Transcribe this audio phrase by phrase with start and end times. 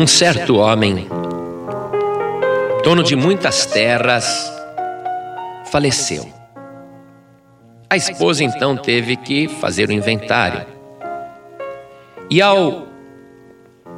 [0.00, 1.06] Um certo homem,
[2.82, 4.50] dono de muitas terras,
[5.66, 6.26] faleceu.
[7.90, 10.64] A esposa então teve que fazer o inventário.
[12.30, 12.86] E ao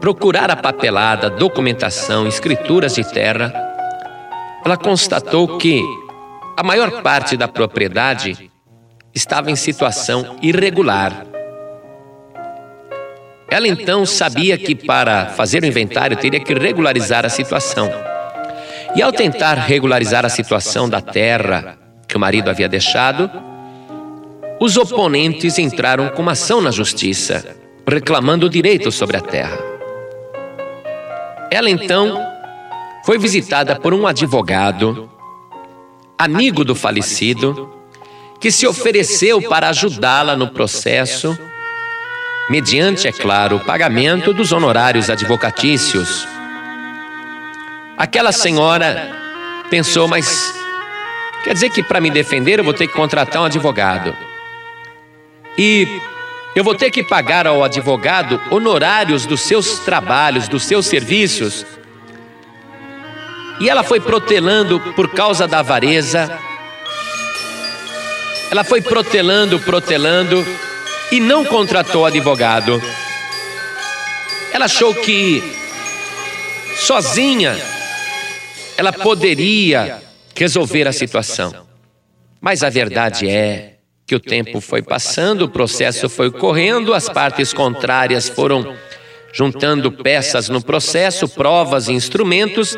[0.00, 3.52] procurar a papelada, documentação, escrituras de terra,
[4.64, 5.80] ela constatou que
[6.56, 8.50] a maior parte da propriedade
[9.14, 11.31] estava em situação irregular.
[13.52, 17.92] Ela então sabia que para fazer o inventário teria que regularizar a situação.
[18.96, 21.76] E ao tentar regularizar a situação da terra
[22.08, 23.30] que o marido havia deixado,
[24.58, 27.54] os oponentes entraram com uma ação na justiça,
[27.86, 29.58] reclamando o direito sobre a terra.
[31.50, 32.18] Ela então
[33.04, 35.10] foi visitada por um advogado,
[36.18, 37.70] amigo do falecido,
[38.40, 41.36] que se ofereceu para ajudá-la no processo
[42.48, 46.26] mediante, é claro, o pagamento dos honorários advocatícios.
[47.96, 49.10] Aquela senhora
[49.70, 50.54] pensou, mas
[51.44, 54.14] quer dizer que para me defender eu vou ter que contratar um advogado.
[55.56, 56.00] E
[56.54, 61.64] eu vou ter que pagar ao advogado honorários dos seus trabalhos, dos seus serviços.
[63.60, 66.38] E ela foi protelando por causa da avareza.
[68.50, 70.44] Ela foi protelando, protelando
[71.12, 72.82] e não contratou advogado.
[74.50, 75.42] Ela achou que
[76.74, 77.54] sozinha
[78.78, 80.02] ela poderia
[80.34, 81.66] resolver a situação.
[82.40, 83.74] Mas a verdade é
[84.06, 88.74] que o tempo foi passando, o processo foi correndo, as partes contrárias foram
[89.34, 92.76] juntando peças no processo, provas e instrumentos,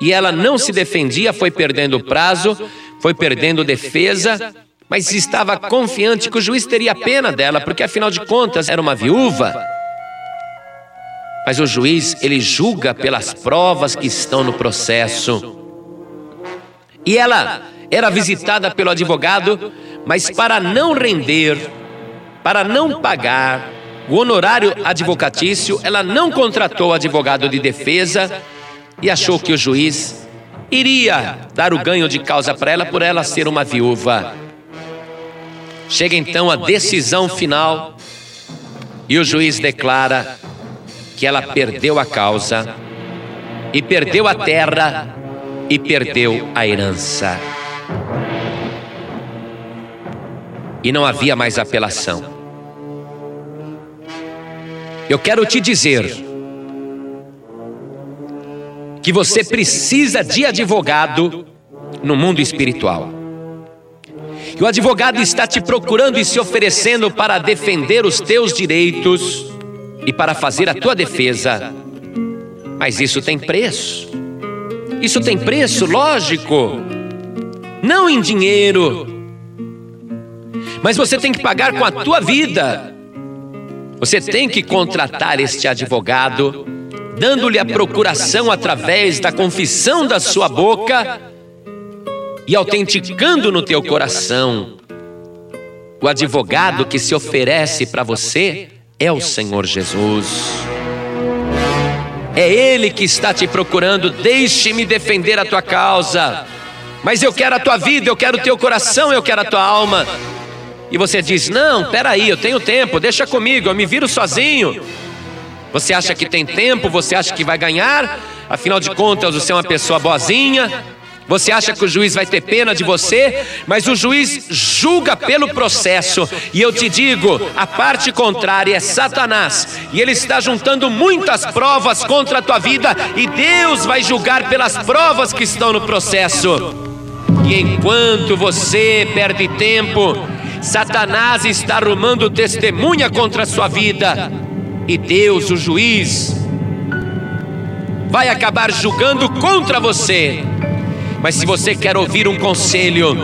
[0.00, 2.58] e ela não se defendia, foi perdendo prazo,
[3.00, 4.54] foi perdendo defesa,
[4.94, 8.94] mas estava confiante que o juiz teria pena dela, porque afinal de contas era uma
[8.94, 9.52] viúva.
[11.44, 15.58] Mas o juiz, ele julga pelas provas que estão no processo.
[17.04, 19.72] E ela era visitada pelo advogado,
[20.06, 21.58] mas para não render,
[22.44, 23.68] para não pagar
[24.08, 28.40] o honorário advocatício, ela não contratou advogado de defesa
[29.02, 30.24] e achou que o juiz
[30.70, 34.43] iria dar o ganho de causa para ela por ela ser uma viúva.
[35.88, 37.96] Chega então a decisão final
[39.08, 40.38] e o juiz declara
[41.16, 42.74] que ela perdeu a causa,
[43.72, 45.14] e perdeu a terra,
[45.68, 47.38] e perdeu a herança.
[50.82, 52.22] E não havia mais apelação.
[55.08, 56.24] Eu quero te dizer
[59.02, 61.46] que você precisa de advogado
[62.02, 63.23] no mundo espiritual.
[64.56, 69.46] E o advogado está te procurando e se oferecendo para defender os teus direitos
[70.06, 71.72] e para fazer a tua defesa.
[72.78, 74.08] Mas isso tem preço.
[75.00, 76.80] Isso tem preço, lógico.
[77.82, 79.06] Não em dinheiro.
[80.82, 82.94] Mas você tem que pagar com a tua vida.
[83.98, 86.64] Você tem que contratar este advogado,
[87.18, 91.33] dando-lhe a procuração através da confissão da sua boca
[92.46, 94.76] e autenticando no teu coração.
[96.00, 98.68] O advogado que se oferece para você
[98.98, 100.26] é o Senhor Jesus.
[102.36, 104.10] É Ele que está te procurando.
[104.10, 106.46] Deixe-me defender a tua causa.
[107.02, 109.62] Mas eu quero a tua vida, eu quero o teu coração, eu quero a tua
[109.62, 110.06] alma.
[110.90, 114.82] E você diz: Não, peraí, eu tenho tempo, deixa comigo, eu me viro sozinho.
[115.72, 119.54] Você acha que tem tempo, você acha que vai ganhar, afinal de contas você é
[119.56, 120.84] uma pessoa boazinha,
[121.26, 125.48] você acha que o juiz vai ter pena de você, mas o juiz julga pelo
[125.48, 126.28] processo.
[126.52, 132.04] E eu te digo, a parte contrária é Satanás, e ele está juntando muitas provas
[132.04, 136.74] contra a tua vida, e Deus vai julgar pelas provas que estão no processo.
[137.46, 140.16] E enquanto você perde tempo,
[140.60, 144.30] Satanás está arrumando testemunha contra a sua vida,
[144.86, 146.36] e Deus, o juiz,
[148.10, 150.44] vai acabar julgando contra você.
[151.24, 153.16] Mas se você quer ouvir um conselho,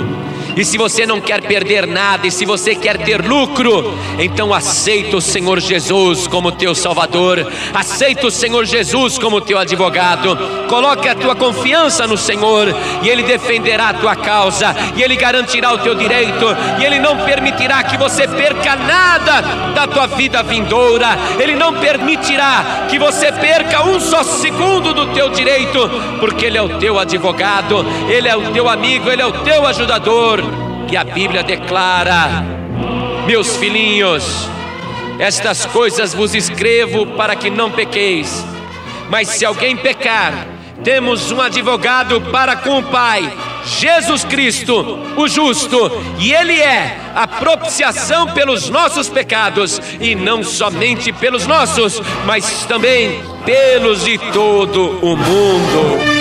[0.56, 5.16] e se você não quer perder nada, e se você quer ter lucro, então aceita
[5.16, 10.36] o Senhor Jesus como teu Salvador, aceita o Senhor Jesus como teu advogado,
[10.68, 15.72] coloque a tua confiança no Senhor, e Ele defenderá a tua causa, e Ele garantirá
[15.72, 16.46] o teu direito,
[16.78, 19.40] e Ele não permitirá que você perca nada
[19.74, 21.08] da tua vida vindoura,
[21.38, 25.88] Ele não permitirá que você perca um só segundo do teu direito,
[26.18, 29.66] porque Ele é o teu advogado, Ele é o teu amigo, Ele é o teu
[29.66, 30.40] ajudador
[30.90, 32.44] que a Bíblia declara:
[33.24, 34.50] Meus filhinhos,
[35.20, 38.44] estas coisas vos escrevo para que não pequeis.
[39.08, 40.48] Mas se alguém pecar,
[40.82, 43.32] temos um advogado para com o Pai,
[43.64, 51.12] Jesus Cristo, o justo, e Ele é a propiciação pelos nossos pecados, e não somente
[51.12, 56.20] pelos nossos, mas também pelos de todo o mundo.